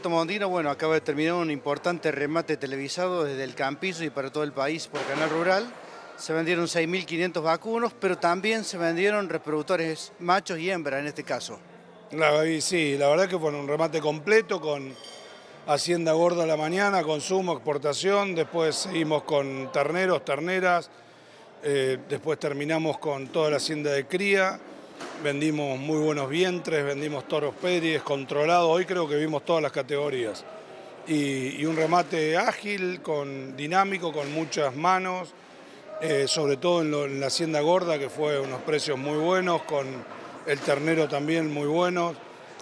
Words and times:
Roberto 0.00 0.16
Mondino, 0.16 0.48
bueno, 0.48 0.70
acaba 0.70 0.94
de 0.94 1.02
terminar 1.02 1.34
un 1.34 1.50
importante 1.50 2.10
remate 2.10 2.56
televisado 2.56 3.24
desde 3.24 3.44
el 3.44 3.54
Campizo 3.54 4.02
y 4.02 4.08
para 4.08 4.32
todo 4.32 4.44
el 4.44 4.52
país 4.52 4.86
por 4.86 5.02
Canal 5.02 5.28
Rural. 5.28 5.70
Se 6.16 6.32
vendieron 6.32 6.64
6.500 6.64 7.42
vacunos, 7.42 7.92
pero 8.00 8.16
también 8.16 8.64
se 8.64 8.78
vendieron 8.78 9.28
reproductores 9.28 10.14
machos 10.18 10.58
y 10.58 10.70
hembras 10.70 11.00
en 11.00 11.08
este 11.08 11.22
caso. 11.22 11.58
La, 12.12 12.42
sí, 12.62 12.96
la 12.96 13.08
verdad 13.08 13.28
que 13.28 13.38
fue 13.38 13.50
un 13.50 13.68
remate 13.68 14.00
completo 14.00 14.58
con 14.58 14.94
Hacienda 15.66 16.12
Gorda 16.12 16.44
a 16.44 16.46
la 16.46 16.56
mañana, 16.56 17.02
consumo, 17.02 17.52
exportación, 17.52 18.34
después 18.34 18.76
seguimos 18.76 19.24
con 19.24 19.70
terneros, 19.70 20.24
terneras, 20.24 20.88
eh, 21.62 21.98
después 22.08 22.38
terminamos 22.38 22.96
con 22.96 23.28
toda 23.28 23.50
la 23.50 23.58
hacienda 23.58 23.90
de 23.90 24.06
cría, 24.06 24.58
vendimos 25.22 25.78
muy 25.78 25.98
buenos 25.98 26.28
vientres, 26.28 26.84
vendimos 26.84 27.28
toros 27.28 27.54
peries, 27.54 28.02
controlados, 28.02 28.70
hoy 28.70 28.86
creo 28.86 29.06
que 29.06 29.16
vimos 29.16 29.44
todas 29.44 29.62
las 29.62 29.72
categorías. 29.72 30.44
Y, 31.06 31.64
un 31.64 31.76
remate 31.76 32.36
ágil, 32.36 33.00
con, 33.02 33.56
dinámico, 33.56 34.12
con 34.12 34.32
muchas 34.32 34.74
manos, 34.76 35.34
eh, 36.00 36.26
sobre 36.26 36.56
todo 36.56 36.82
en, 36.82 37.20
la 37.20 37.26
hacienda 37.26 37.60
gorda, 37.60 37.98
que 37.98 38.08
fue 38.08 38.40
unos 38.40 38.62
precios 38.62 38.98
muy 38.98 39.18
buenos, 39.18 39.62
con 39.62 39.86
el 40.46 40.58
ternero 40.60 41.08
también 41.08 41.52
muy 41.52 41.66
buenos, 41.66 42.16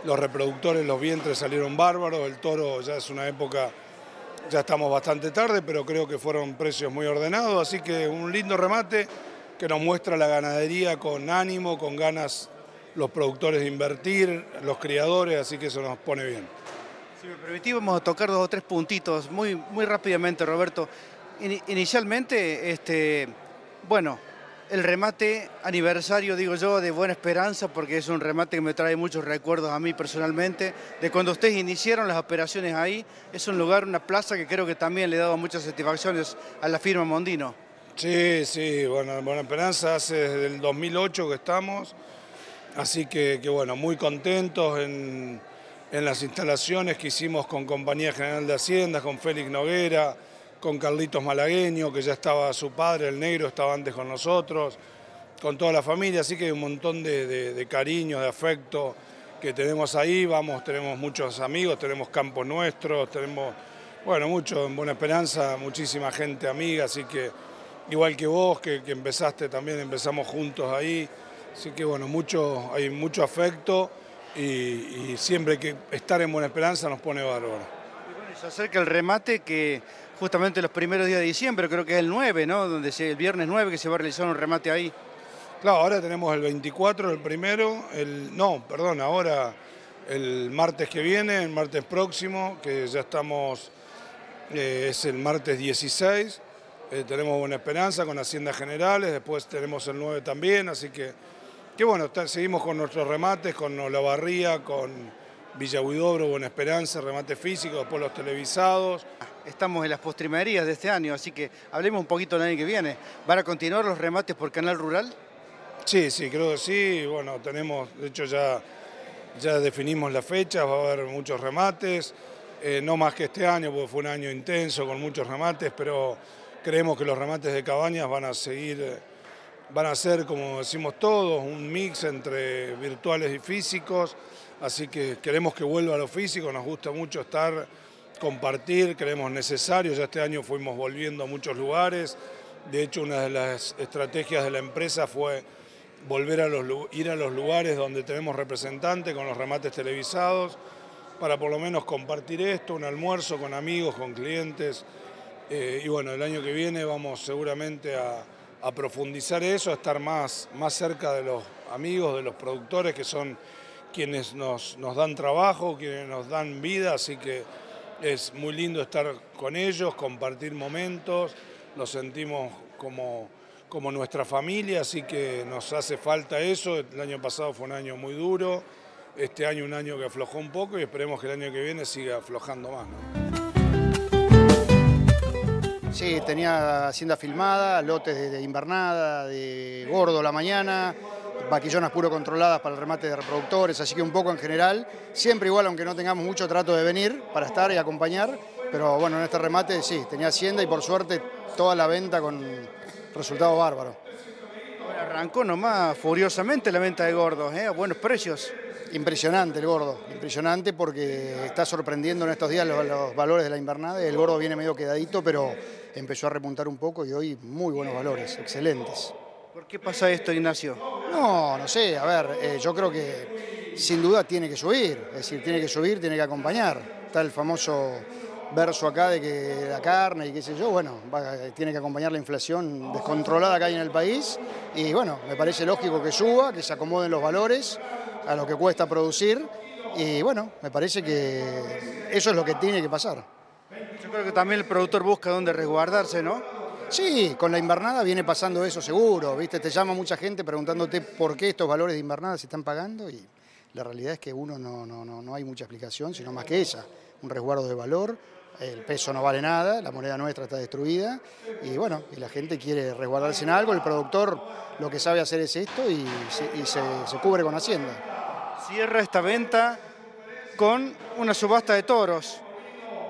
los 0.04 0.18
reproductores, 0.18 0.84
los 0.86 1.00
vientres 1.00 1.38
salieron 1.38 1.76
bárbaros, 1.76 2.20
el 2.20 2.38
toro 2.38 2.80
ya 2.80 2.96
es 2.96 3.10
una 3.10 3.28
época, 3.28 3.70
ya 4.50 4.60
estamos 4.60 4.90
bastante 4.90 5.30
tarde, 5.30 5.62
pero 5.62 5.84
creo 5.84 6.08
que 6.08 6.18
fueron 6.18 6.54
precios 6.54 6.92
muy 6.92 7.06
ordenados, 7.06 7.68
así 7.68 7.80
que 7.80 8.08
un 8.08 8.32
lindo 8.32 8.56
remate 8.56 9.06
que 9.58 9.68
nos 9.68 9.80
muestra 9.80 10.16
la 10.16 10.28
ganadería 10.28 10.98
con 10.98 11.28
ánimo, 11.30 11.78
con 11.78 11.96
ganas 11.96 12.48
los 12.94 13.10
productores 13.10 13.60
de 13.60 13.66
invertir, 13.66 14.44
los 14.62 14.78
criadores, 14.78 15.40
así 15.40 15.58
que 15.58 15.66
eso 15.66 15.82
nos 15.82 15.98
pone 15.98 16.24
bien. 16.24 16.46
Si 17.20 17.26
me 17.26 17.34
permitís, 17.34 17.74
vamos 17.74 18.00
a 18.00 18.04
tocar 18.04 18.28
dos 18.28 18.44
o 18.44 18.48
tres 18.48 18.62
puntitos 18.62 19.30
muy, 19.30 19.56
muy 19.56 19.84
rápidamente, 19.84 20.46
Roberto. 20.46 20.88
inicialmente, 21.40 22.70
este, 22.70 23.28
bueno, 23.88 24.18
el 24.70 24.84
remate 24.84 25.50
aniversario, 25.62 26.36
digo 26.36 26.54
yo, 26.54 26.80
de 26.80 26.90
Buena 26.90 27.12
Esperanza, 27.12 27.68
porque 27.68 27.98
es 27.98 28.08
un 28.08 28.20
remate 28.20 28.58
que 28.58 28.60
me 28.60 28.74
trae 28.74 28.96
muchos 28.96 29.24
recuerdos 29.24 29.70
a 29.70 29.80
mí 29.80 29.94
personalmente, 29.94 30.74
de 31.00 31.10
cuando 31.10 31.32
ustedes 31.32 31.56
iniciaron 31.56 32.06
las 32.06 32.18
operaciones 32.18 32.74
ahí. 32.74 33.04
Es 33.32 33.48
un 33.48 33.58
lugar, 33.58 33.84
una 33.84 34.06
plaza 34.06 34.36
que 34.36 34.46
creo 34.46 34.66
que 34.66 34.74
también 34.74 35.10
le 35.10 35.16
daba 35.16 35.36
muchas 35.36 35.62
satisfacciones 35.62 36.36
a 36.60 36.68
la 36.68 36.78
firma 36.78 37.04
Mondino. 37.04 37.67
Sí, 37.98 38.44
sí, 38.44 38.86
bueno, 38.86 39.20
Buena 39.22 39.40
Esperanza 39.40 39.96
hace 39.96 40.14
desde 40.14 40.46
el 40.46 40.60
2008 40.60 41.30
que 41.30 41.34
estamos, 41.34 41.96
así 42.76 43.06
que, 43.06 43.40
bueno, 43.48 43.74
muy 43.74 43.96
contentos 43.96 44.78
en, 44.78 45.40
las 45.90 46.22
instalaciones 46.22 46.96
que 46.96 47.08
hicimos 47.08 47.48
con 47.48 47.64
Compañía 47.64 48.12
General 48.12 48.46
de 48.46 48.54
Hacienda, 48.54 49.00
con 49.00 49.18
Félix 49.18 49.50
Noguera, 49.50 50.16
con 50.60 50.78
Carlitos 50.78 51.24
Malagueño, 51.24 51.92
que 51.92 52.00
ya 52.00 52.12
estaba 52.12 52.52
su 52.52 52.70
padre, 52.70 53.08
el 53.08 53.18
negro, 53.18 53.48
estaba 53.48 53.74
antes 53.74 53.92
con 53.92 54.08
nosotros, 54.08 54.78
con 55.42 55.58
toda 55.58 55.72
la 55.72 55.82
familia, 55.82 56.20
así 56.20 56.38
que 56.38 56.44
hay 56.44 56.52
un 56.52 56.60
montón 56.60 57.02
de, 57.02 57.52
de 57.52 57.66
cariño, 57.66 58.20
de 58.20 58.28
afecto 58.28 58.94
que 59.40 59.52
tenemos 59.52 59.96
ahí, 59.96 60.24
vamos, 60.24 60.62
tenemos 60.62 60.96
muchos 60.96 61.40
amigos, 61.40 61.80
tenemos 61.80 62.10
campos 62.10 62.46
nuestros, 62.46 63.10
tenemos, 63.10 63.52
bueno, 64.04 64.28
mucho 64.28 64.66
en 64.66 64.76
Buena 64.76 64.92
Esperanza, 64.92 65.56
muchísima 65.56 66.12
gente 66.12 66.46
amiga, 66.46 66.84
así 66.84 67.02
que 67.02 67.32
igual 67.90 68.16
que 68.16 68.26
vos, 68.26 68.60
que, 68.60 68.82
empezaste 68.86 69.48
también, 69.48 69.78
empezamos 69.80 70.26
juntos 70.26 70.72
ahí. 70.72 71.08
Así 71.52 71.70
que 71.72 71.84
bueno, 71.84 72.06
mucho, 72.06 72.70
hay 72.72 72.90
mucho 72.90 73.22
afecto 73.22 73.90
y, 74.36 75.16
siempre 75.16 75.58
que 75.58 75.74
estar 75.90 76.20
en 76.22 76.30
Buena 76.30 76.46
Esperanza 76.46 76.88
nos 76.88 77.00
pone 77.00 77.22
bárbaro. 77.22 77.58
Y 78.10 78.14
bueno, 78.14 78.38
se 78.40 78.46
acerca 78.46 78.78
el 78.78 78.86
remate 78.86 79.40
que 79.40 79.82
justamente 80.20 80.62
los 80.62 80.70
primeros 80.70 81.06
días 81.06 81.20
de 81.20 81.26
diciembre, 81.26 81.68
creo 81.68 81.84
que 81.84 81.94
es 81.94 81.98
el 81.98 82.08
9, 82.08 82.46
¿no? 82.46 82.68
Donde 82.68 82.92
el 82.98 83.16
viernes 83.16 83.48
9 83.48 83.70
que 83.70 83.78
se 83.78 83.88
va 83.88 83.96
a 83.96 83.98
realizar 83.98 84.26
un 84.26 84.34
remate 84.34 84.70
ahí. 84.70 84.92
Claro, 85.60 85.78
ahora 85.78 86.00
tenemos 86.00 86.32
el 86.34 86.40
24, 86.42 87.10
el 87.10 87.18
primero, 87.18 87.84
el 87.92 88.36
no, 88.36 88.62
perdón, 88.68 89.00
ahora 89.00 89.54
el 90.08 90.50
martes 90.50 90.88
que 90.88 91.02
viene, 91.02 91.42
el 91.42 91.48
martes 91.48 91.84
próximo, 91.84 92.58
que 92.62 92.86
ya 92.86 93.00
estamos, 93.00 93.72
eh, 94.50 94.88
es 94.90 95.04
el 95.04 95.14
martes 95.14 95.58
16 95.58 96.42
eh, 96.90 97.04
tenemos 97.06 97.38
Buena 97.38 97.56
Esperanza 97.56 98.06
con 98.06 98.18
Haciendas 98.18 98.56
Generales, 98.56 99.12
después 99.12 99.46
tenemos 99.46 99.86
el 99.88 99.98
9 99.98 100.22
también, 100.22 100.70
así 100.70 100.88
que, 100.88 101.12
que 101.76 101.84
bueno, 101.84 102.10
seguimos 102.24 102.62
con 102.62 102.78
nuestros 102.78 103.06
remates, 103.06 103.54
con 103.54 103.78
Olavarría, 103.78 104.64
con 104.64 105.10
Villa 105.54 105.82
Huidobro, 105.82 106.28
Buena 106.28 106.46
Esperanza, 106.46 107.02
remate 107.02 107.36
físico, 107.36 107.76
después 107.78 108.00
los 108.00 108.14
televisados. 108.14 109.04
Estamos 109.44 109.84
en 109.84 109.90
las 109.90 109.98
postrimerías 109.98 110.64
de 110.64 110.72
este 110.72 110.88
año, 110.88 111.12
así 111.12 111.32
que 111.32 111.50
hablemos 111.72 112.00
un 112.00 112.06
poquito 112.06 112.38
del 112.38 112.48
año 112.48 112.56
que 112.56 112.64
viene. 112.64 112.96
¿Van 113.26 113.38
a 113.38 113.44
continuar 113.44 113.84
los 113.84 113.98
remates 113.98 114.34
por 114.34 114.50
Canal 114.50 114.78
Rural? 114.78 115.12
Sí, 115.84 116.10
sí, 116.10 116.30
creo 116.30 116.52
que 116.52 116.58
sí. 116.58 117.04
Bueno, 117.06 117.38
tenemos, 117.42 117.88
de 117.98 118.08
hecho 118.08 118.24
ya, 118.24 118.62
ya 119.38 119.58
definimos 119.58 120.10
las 120.10 120.24
fechas, 120.24 120.64
va 120.64 120.74
a 120.74 120.92
haber 120.92 121.04
muchos 121.06 121.38
remates. 121.38 122.14
Eh, 122.62 122.80
no 122.82 122.96
más 122.96 123.14
que 123.14 123.24
este 123.24 123.46
año, 123.46 123.70
porque 123.70 123.88
fue 123.88 124.00
un 124.00 124.06
año 124.06 124.30
intenso 124.30 124.86
con 124.86 125.00
muchos 125.00 125.26
remates, 125.26 125.72
pero 125.76 126.16
Creemos 126.68 126.98
que 126.98 127.04
los 127.06 127.16
remates 127.16 127.54
de 127.54 127.64
cabañas 127.64 128.06
van 128.10 128.26
a 128.26 128.34
seguir, 128.34 128.78
eh, 128.78 128.98
van 129.70 129.86
a 129.86 129.94
ser, 129.94 130.26
como 130.26 130.58
decimos 130.58 130.98
todos, 130.98 131.42
un 131.42 131.72
mix 131.72 132.04
entre 132.04 132.76
virtuales 132.76 133.34
y 133.34 133.38
físicos, 133.38 134.14
así 134.60 134.86
que 134.86 135.16
queremos 135.22 135.54
que 135.54 135.64
vuelva 135.64 135.94
a 135.94 135.96
lo 135.96 136.06
físico, 136.06 136.52
nos 136.52 136.66
gusta 136.66 136.90
mucho 136.90 137.22
estar, 137.22 137.66
compartir, 138.20 138.98
creemos 138.98 139.30
necesario, 139.30 139.94
ya 139.94 140.04
este 140.04 140.20
año 140.20 140.42
fuimos 140.42 140.76
volviendo 140.76 141.24
a 141.24 141.26
muchos 141.26 141.56
lugares, 141.56 142.18
de 142.70 142.82
hecho 142.82 143.00
una 143.00 143.22
de 143.22 143.30
las 143.30 143.74
estrategias 143.78 144.44
de 144.44 144.50
la 144.50 144.58
empresa 144.58 145.06
fue 145.06 145.42
volver 146.06 146.42
a 146.42 146.48
los, 146.48 146.92
ir 146.92 147.08
a 147.08 147.16
los 147.16 147.32
lugares 147.32 147.78
donde 147.78 148.02
tenemos 148.02 148.36
representantes 148.36 149.14
con 149.14 149.24
los 149.24 149.38
remates 149.38 149.72
televisados, 149.72 150.58
para 151.18 151.38
por 151.38 151.50
lo 151.50 151.58
menos 151.58 151.86
compartir 151.86 152.42
esto, 152.42 152.74
un 152.74 152.84
almuerzo 152.84 153.38
con 153.38 153.54
amigos, 153.54 153.94
con 153.94 154.12
clientes, 154.12 154.84
eh, 155.50 155.80
y 155.82 155.88
bueno, 155.88 156.12
el 156.12 156.22
año 156.22 156.42
que 156.42 156.52
viene 156.52 156.84
vamos 156.84 157.20
seguramente 157.20 157.96
a, 157.96 158.24
profundizar 158.74 159.42
eso, 159.42 159.70
a 159.70 159.74
estar 159.74 159.98
más, 159.98 160.48
más 160.54 160.74
cerca 160.74 161.12
de 161.14 161.22
los 161.22 161.42
amigos, 161.72 162.16
de 162.16 162.22
los 162.22 162.34
productores 162.34 162.92
que 162.92 163.04
son 163.04 163.38
quienes 163.92 164.34
nos, 164.34 164.76
nos 164.76 164.96
dan 164.96 165.14
trabajo, 165.14 165.78
quienes 165.78 166.06
nos 166.06 166.28
dan 166.28 166.60
vida, 166.60 166.92
así 166.92 167.16
que 167.16 167.44
es 168.02 168.34
muy 168.34 168.52
lindo 168.52 168.82
estar 168.82 169.14
con 169.36 169.56
ellos, 169.56 169.94
compartir 169.94 170.52
momentos, 170.52 171.34
nos 171.76 171.90
sentimos 171.90 172.52
como, 172.76 173.28
como 173.68 173.90
nuestra 173.90 174.24
familia, 174.24 174.82
así 174.82 175.02
que 175.02 175.44
nos 175.48 175.72
hace 175.72 175.96
falta 175.96 176.38
eso. 176.40 176.78
El 176.78 177.00
año 177.00 177.22
pasado 177.22 177.54
fue 177.54 177.66
un 177.66 177.72
año 177.72 177.96
muy 177.96 178.14
duro, 178.14 178.62
este 179.16 179.46
año 179.46 179.64
un 179.64 179.72
año 179.72 179.96
que 179.96 180.04
aflojó 180.04 180.38
un 180.38 180.50
poco 180.50 180.78
y 180.78 180.82
esperemos 180.82 181.20
que 181.20 181.26
el 181.32 181.42
año 181.42 181.52
que 181.52 181.62
viene 181.62 181.86
siga 181.86 182.18
aflojando 182.18 182.70
más. 182.70 183.27
Sí, 185.98 186.22
tenía 186.24 186.86
hacienda 186.86 187.16
filmada, 187.16 187.82
lotes 187.82 188.30
de, 188.30 188.40
invernada, 188.40 189.26
de 189.26 189.84
gordo 189.90 190.22
la 190.22 190.30
mañana, 190.30 190.94
vaquillonas 191.50 191.90
puro 191.90 192.08
controladas 192.08 192.60
para 192.60 192.76
el 192.76 192.80
remate 192.80 193.08
de 193.08 193.16
reproductores, 193.16 193.80
así 193.80 193.96
que 193.96 194.02
un 194.02 194.12
poco 194.12 194.30
en 194.30 194.38
general, 194.38 194.86
siempre 195.12 195.48
igual 195.48 195.66
aunque 195.66 195.84
no 195.84 195.96
tengamos 195.96 196.24
mucho 196.24 196.46
trato 196.46 196.76
de 196.76 196.84
venir 196.84 197.20
para 197.34 197.46
estar 197.46 197.72
y 197.72 197.76
acompañar, 197.78 198.38
pero 198.70 198.96
bueno, 199.00 199.18
en 199.18 199.24
este 199.24 199.38
remate 199.38 199.82
sí, 199.82 200.04
tenía 200.08 200.28
hacienda 200.28 200.62
y 200.62 200.68
por 200.68 200.82
suerte 200.82 201.20
toda 201.56 201.74
la 201.74 201.88
venta 201.88 202.20
con 202.20 202.46
resultado 203.12 203.56
bárbaro. 203.56 203.96
arrancó 205.00 205.42
nomás 205.42 205.98
furiosamente 205.98 206.70
la 206.70 206.78
venta 206.78 207.06
de 207.06 207.12
gordos, 207.12 207.52
¿eh? 207.54 207.66
a 207.66 207.72
buenos 207.72 207.98
precios. 207.98 208.52
Impresionante 208.92 209.58
el 209.58 209.66
gordo, 209.66 210.00
impresionante 210.10 210.72
porque 210.72 211.44
está 211.44 211.66
sorprendiendo 211.66 212.24
en 212.24 212.32
estos 212.32 212.48
días 212.48 212.66
los, 212.66 213.14
valores 213.14 213.44
de 213.44 213.50
la 213.50 213.58
invernada. 213.58 214.02
El 214.02 214.16
gordo 214.16 214.38
viene 214.38 214.56
medio 214.56 214.74
quedadito, 214.74 215.22
pero 215.22 215.54
empezó 215.94 216.26
a 216.26 216.30
repuntar 216.30 216.68
un 216.68 216.78
poco 216.78 217.04
y 217.04 217.12
hoy 217.12 217.36
muy 217.42 217.72
buenos 217.72 217.94
valores, 217.94 218.38
excelentes. 218.38 219.12
¿Por 219.52 219.66
qué 219.66 219.78
pasa 219.78 220.10
esto, 220.10 220.32
Ignacio? 220.32 220.76
No, 221.10 221.58
no 221.58 221.68
sé, 221.68 221.98
a 221.98 222.04
ver, 222.06 222.38
eh, 222.40 222.58
yo 222.60 222.74
creo 222.74 222.90
que 222.90 223.74
sin 223.76 224.00
duda 224.00 224.24
tiene 224.24 224.48
que 224.48 224.56
subir, 224.56 225.08
es 225.10 225.16
decir, 225.16 225.42
tiene 225.42 225.60
que 225.60 225.68
subir, 225.68 226.00
tiene 226.00 226.16
que 226.16 226.22
acompañar. 226.22 226.80
Está 227.06 227.20
el 227.20 227.30
famoso 227.30 227.92
verso 228.54 228.86
acá 228.86 229.10
de 229.10 229.20
que 229.20 229.66
la 229.68 229.80
carne 229.80 230.28
y 230.28 230.32
qué 230.32 230.40
sé 230.40 230.56
yo, 230.56 230.70
bueno, 230.70 231.00
tiene 231.54 231.72
que 231.72 231.78
acompañar 231.78 232.12
la 232.12 232.18
inflación 232.18 232.92
descontrolada 232.92 233.58
que 233.58 233.64
hay 233.64 233.74
en 233.74 233.80
el 233.80 233.90
país 233.90 234.38
y 234.74 234.92
bueno, 234.92 235.18
me 235.28 235.36
parece 235.36 235.66
lógico 235.66 236.02
que 236.02 236.12
suba, 236.12 236.52
que 236.52 236.62
se 236.62 236.72
acomoden 236.72 237.10
los 237.10 237.22
valores 237.22 237.78
a 238.28 238.36
lo 238.36 238.46
que 238.46 238.54
cuesta 238.54 238.86
producir 238.86 239.44
y 239.96 240.22
bueno, 240.22 240.52
me 240.62 240.70
parece 240.70 241.02
que 241.02 242.08
eso 242.12 242.30
es 242.30 242.36
lo 242.36 242.44
que 242.44 242.54
tiene 242.56 242.82
que 242.82 242.88
pasar. 242.88 243.24
Yo 244.02 244.10
creo 244.10 244.24
que 244.24 244.32
también 244.32 244.60
el 244.60 244.66
productor 244.66 245.02
busca 245.02 245.30
dónde 245.30 245.52
resguardarse, 245.52 246.22
¿no? 246.22 246.42
Sí, 246.90 247.34
con 247.38 247.52
la 247.52 247.58
invernada 247.58 248.02
viene 248.02 248.24
pasando 248.24 248.64
eso 248.64 248.80
seguro, 248.80 249.36
¿viste? 249.36 249.60
Te 249.60 249.70
llama 249.70 249.92
mucha 249.94 250.16
gente 250.16 250.44
preguntándote 250.44 251.00
por 251.00 251.36
qué 251.36 251.50
estos 251.50 251.68
valores 251.68 251.94
de 251.94 252.00
invernada 252.00 252.38
se 252.38 252.46
están 252.46 252.62
pagando 252.62 253.10
y 253.10 253.26
la 253.74 253.82
realidad 253.84 254.14
es 254.14 254.18
que 254.18 254.32
uno 254.32 254.58
no, 254.58 254.86
no, 254.86 255.04
no, 255.04 255.20
no 255.20 255.34
hay 255.34 255.44
mucha 255.44 255.64
explicación, 255.64 256.14
sino 256.14 256.32
más 256.32 256.44
que 256.44 256.60
esa. 256.60 256.84
un 257.22 257.30
resguardo 257.30 257.66
de 257.66 257.74
valor, 257.74 258.16
el 258.60 258.80
peso 258.82 259.12
no 259.12 259.22
vale 259.22 259.40
nada, 259.40 259.80
la 259.80 259.90
moneda 259.90 260.16
nuestra 260.18 260.44
está 260.44 260.56
destruida 260.56 261.20
y 261.62 261.76
bueno, 261.76 262.02
y 262.12 262.16
la 262.16 262.28
gente 262.28 262.58
quiere 262.58 262.92
resguardarse 262.94 263.44
en 263.44 263.50
algo, 263.50 263.72
el 263.72 263.82
productor 263.82 264.40
lo 264.78 264.90
que 264.90 264.98
sabe 264.98 265.20
hacer 265.20 265.40
es 265.40 265.56
esto 265.56 265.88
y, 265.90 266.06
se, 266.64 266.80
cubre 267.18 267.42
con 267.42 267.54
Hacienda. 267.54 268.56
Cierra 268.68 269.00
esta 269.00 269.20
venta 269.20 269.78
con 270.56 270.94
una 271.16 271.34
subasta 271.34 271.74
de 271.74 271.82
toros. 271.82 272.40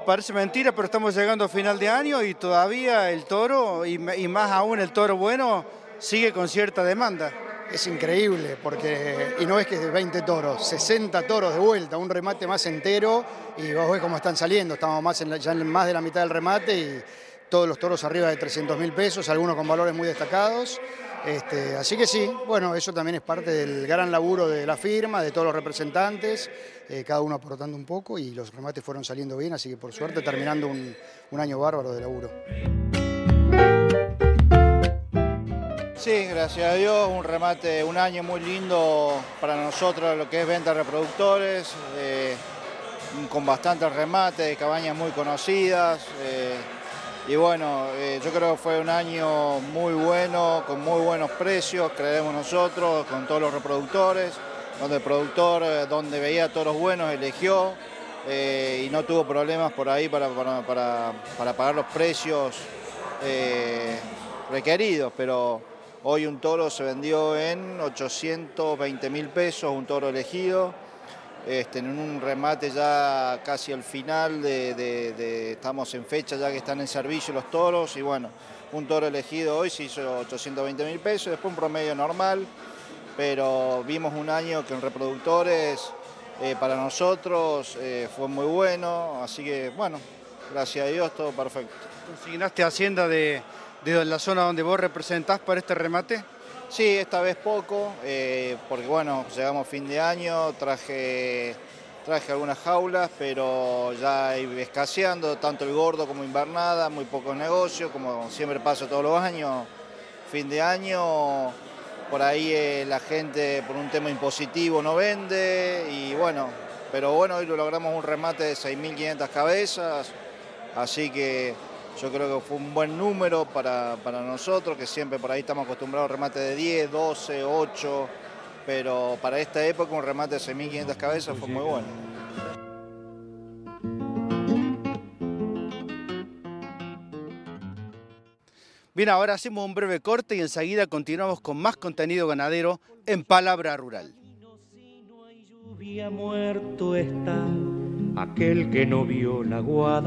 Parece 0.06 0.32
mentira, 0.32 0.72
pero 0.72 0.86
estamos 0.86 1.14
llegando 1.14 1.44
a 1.44 1.48
final 1.48 1.78
de 1.78 1.88
año 1.88 2.22
y 2.22 2.34
todavía 2.34 3.10
el 3.10 3.24
toro, 3.24 3.84
y 3.84 3.98
más 3.98 4.50
aún 4.50 4.80
el 4.80 4.92
toro 4.92 5.16
bueno, 5.16 5.64
sigue 5.98 6.32
con 6.32 6.48
cierta 6.48 6.84
demanda 6.84 7.32
es 7.72 7.86
increíble, 7.86 8.56
porque, 8.62 9.36
y 9.40 9.46
no 9.46 9.58
es 9.58 9.66
que 9.66 9.76
es 9.76 9.80
de 9.80 9.90
20 9.90 10.22
toros, 10.22 10.66
60 10.68 11.26
toros 11.26 11.52
de 11.54 11.60
vuelta, 11.60 11.96
un 11.96 12.08
remate 12.08 12.46
más 12.46 12.64
entero, 12.66 13.24
y 13.56 13.72
vos 13.72 13.90
ves 13.90 14.00
cómo 14.00 14.16
están 14.16 14.36
saliendo, 14.36 14.74
estamos 14.74 15.02
más 15.02 15.18
ya 15.18 15.52
en 15.52 15.66
más 15.66 15.86
de 15.86 15.92
la 15.92 16.00
mitad 16.00 16.20
del 16.20 16.30
remate 16.30 16.78
y 16.78 17.02
todos 17.48 17.68
los 17.68 17.78
toros 17.78 18.02
arriba 18.04 18.28
de 18.28 18.36
300 18.36 18.78
mil 18.78 18.92
pesos, 18.92 19.28
algunos 19.28 19.56
con 19.56 19.66
valores 19.66 19.94
muy 19.94 20.06
destacados. 20.06 20.80
Este, 21.26 21.74
así 21.74 21.96
que 21.96 22.06
sí, 22.06 22.30
bueno, 22.46 22.74
eso 22.74 22.92
también 22.92 23.16
es 23.16 23.22
parte 23.22 23.50
del 23.50 23.86
gran 23.86 24.10
laburo 24.10 24.48
de 24.48 24.64
la 24.64 24.76
firma, 24.76 25.20
de 25.20 25.32
todos 25.32 25.46
los 25.46 25.54
representantes, 25.54 26.48
eh, 26.88 27.04
cada 27.04 27.20
uno 27.20 27.34
aportando 27.34 27.76
un 27.76 27.84
poco 27.84 28.18
y 28.18 28.30
los 28.30 28.54
remates 28.54 28.84
fueron 28.84 29.04
saliendo 29.04 29.36
bien, 29.36 29.52
así 29.52 29.68
que 29.68 29.76
por 29.76 29.92
suerte 29.92 30.22
terminando 30.22 30.68
un 30.68 31.40
año 31.40 31.58
bárbaro 31.58 31.92
de 31.92 32.00
laburo. 32.00 32.30
Sí, 35.98 36.26
gracias 36.26 36.72
a 36.72 36.74
Dios, 36.76 37.10
un 37.10 37.24
remate, 37.24 37.82
un 37.82 37.96
año 37.96 38.22
muy 38.22 38.38
lindo 38.38 39.20
para 39.40 39.56
nosotros, 39.56 40.16
lo 40.16 40.30
que 40.30 40.42
es 40.42 40.46
venta 40.46 40.72
de 40.72 40.84
reproductores, 40.84 41.72
eh, 41.96 42.36
con 43.28 43.44
bastantes 43.44 43.92
remates, 43.92 44.56
cabañas 44.56 44.96
muy 44.96 45.10
conocidas. 45.10 46.06
Eh, 46.22 46.54
y 47.26 47.34
bueno, 47.34 47.88
eh, 47.96 48.20
yo 48.24 48.30
creo 48.30 48.52
que 48.52 48.58
fue 48.58 48.78
un 48.78 48.88
año 48.88 49.58
muy 49.58 49.92
bueno, 49.92 50.62
con 50.68 50.80
muy 50.82 51.00
buenos 51.00 51.32
precios, 51.32 51.90
creemos 51.96 52.32
nosotros, 52.32 53.04
con 53.06 53.26
todos 53.26 53.40
los 53.40 53.52
reproductores, 53.52 54.34
donde 54.80 54.96
el 54.96 55.02
productor, 55.02 55.88
donde 55.88 56.20
veía 56.20 56.48
todos 56.52 56.68
los 56.68 56.76
buenos, 56.78 57.12
eligió 57.12 57.72
y 58.30 58.88
no 58.90 59.02
tuvo 59.02 59.26
problemas 59.26 59.72
por 59.72 59.88
ahí 59.88 60.08
para, 60.08 60.28
para 60.28 61.52
pagar 61.56 61.74
los 61.74 61.86
precios 61.86 62.54
requeridos, 64.48 65.12
pero 65.16 65.77
Hoy 66.04 66.26
un 66.26 66.38
toro 66.38 66.70
se 66.70 66.84
vendió 66.84 67.36
en 67.36 67.80
820 67.80 69.10
mil 69.10 69.30
pesos, 69.30 69.72
un 69.72 69.84
toro 69.84 70.10
elegido, 70.10 70.72
este, 71.44 71.80
en 71.80 71.98
un 71.98 72.20
remate 72.20 72.70
ya 72.70 73.40
casi 73.44 73.72
al 73.72 73.82
final, 73.82 74.40
de, 74.40 75.50
estamos 75.50 75.92
en 75.94 76.04
fecha 76.04 76.36
ya 76.36 76.52
que 76.52 76.58
están 76.58 76.80
en 76.80 76.86
servicio 76.86 77.34
los 77.34 77.50
toros 77.50 77.96
y 77.96 78.02
bueno, 78.02 78.30
un 78.70 78.86
toro 78.86 79.08
elegido 79.08 79.58
hoy 79.58 79.70
se 79.70 79.84
hizo 79.84 80.20
820 80.20 80.84
mil 80.84 81.00
pesos, 81.00 81.32
después 81.32 81.50
un 81.50 81.56
promedio 81.56 81.96
normal, 81.96 82.46
pero 83.16 83.82
vimos 83.82 84.14
un 84.14 84.30
año 84.30 84.64
que 84.64 84.74
en 84.74 84.80
reproductores 84.80 85.92
eh, 86.40 86.54
para 86.60 86.76
nosotros 86.76 87.76
eh, 87.80 88.08
fue 88.16 88.28
muy 88.28 88.46
bueno, 88.46 89.20
así 89.20 89.42
que 89.42 89.70
bueno, 89.70 89.98
gracias 90.52 90.86
a 90.86 90.90
Dios 90.90 91.10
todo 91.16 91.32
perfecto. 91.32 91.74
¿Consignaste 92.06 92.62
Hacienda 92.62 93.08
de 93.08 93.42
de 93.84 94.04
la 94.04 94.18
zona 94.18 94.42
donde 94.42 94.62
vos 94.62 94.78
representás 94.78 95.38
para 95.38 95.60
este 95.60 95.74
remate? 95.74 96.24
Sí, 96.68 96.98
esta 96.98 97.22
vez 97.22 97.36
poco, 97.36 97.92
eh, 98.04 98.56
porque 98.68 98.86
bueno, 98.86 99.24
llegamos 99.34 99.66
fin 99.66 99.88
de 99.88 99.98
año, 100.00 100.52
traje, 100.52 101.56
traje 102.04 102.32
algunas 102.32 102.58
jaulas, 102.58 103.10
pero 103.18 103.94
ya 103.94 104.36
escaseando, 104.36 105.38
tanto 105.38 105.64
el 105.64 105.72
gordo 105.72 106.06
como 106.06 106.24
invernada, 106.24 106.90
muy 106.90 107.06
pocos 107.06 107.34
negocios, 107.34 107.90
como 107.90 108.30
siempre 108.30 108.60
pasa 108.60 108.86
todos 108.86 109.02
los 109.02 109.18
años, 109.18 109.66
fin 110.30 110.50
de 110.50 110.60
año, 110.60 111.50
por 112.10 112.20
ahí 112.20 112.52
eh, 112.52 112.84
la 112.86 113.00
gente 113.00 113.62
por 113.66 113.76
un 113.76 113.88
tema 113.90 114.10
impositivo 114.10 114.82
no 114.82 114.94
vende, 114.94 115.86
y 115.90 116.14
bueno, 116.14 116.48
pero 116.92 117.14
bueno, 117.14 117.36
hoy 117.36 117.46
lo 117.46 117.56
logramos 117.56 117.94
un 117.94 118.02
remate 118.02 118.44
de 118.44 118.52
6.500 118.54 119.28
cabezas, 119.30 120.10
así 120.76 121.08
que 121.08 121.54
yo 122.00 122.12
creo 122.12 122.38
que 122.38 122.46
fue 122.46 122.56
un 122.56 122.72
buen 122.72 122.96
número 122.96 123.44
para, 123.44 123.96
nosotros, 124.22 124.76
que 124.76 124.86
siempre 124.86 125.18
por 125.18 125.32
ahí 125.32 125.40
estamos 125.40 125.64
acostumbrados 125.64 126.08
a 126.08 126.12
remate 126.12 126.38
de 126.38 126.54
10, 126.54 126.92
12, 126.92 127.44
8, 127.44 128.08
pero 128.64 129.18
para 129.20 129.40
esta 129.40 129.66
época 129.66 129.94
un 129.94 130.04
remate 130.04 130.36
de 130.36 130.40
6.500 130.40 130.96
cabezas 130.96 131.36
fue 131.36 131.48
muy 131.48 131.62
bueno. 131.62 131.86
Bien, 138.94 139.08
ahora 139.08 139.34
hacemos 139.34 139.64
un 139.64 139.74
breve 139.74 140.00
corte 140.00 140.36
y 140.36 140.40
enseguida 140.40 140.86
continuamos 140.86 141.40
con 141.40 141.56
más 141.56 141.76
contenido 141.76 142.26
ganadero 142.26 142.80
en 143.06 143.24
Palabra 143.24 143.76
Rural. 143.76 144.14
muerto 146.10 146.96
está 146.96 147.44
aquel 148.16 148.70
que 148.70 148.86
no 148.86 149.04
vio 149.04 149.44
la 149.44 149.60
guada. 149.60 149.98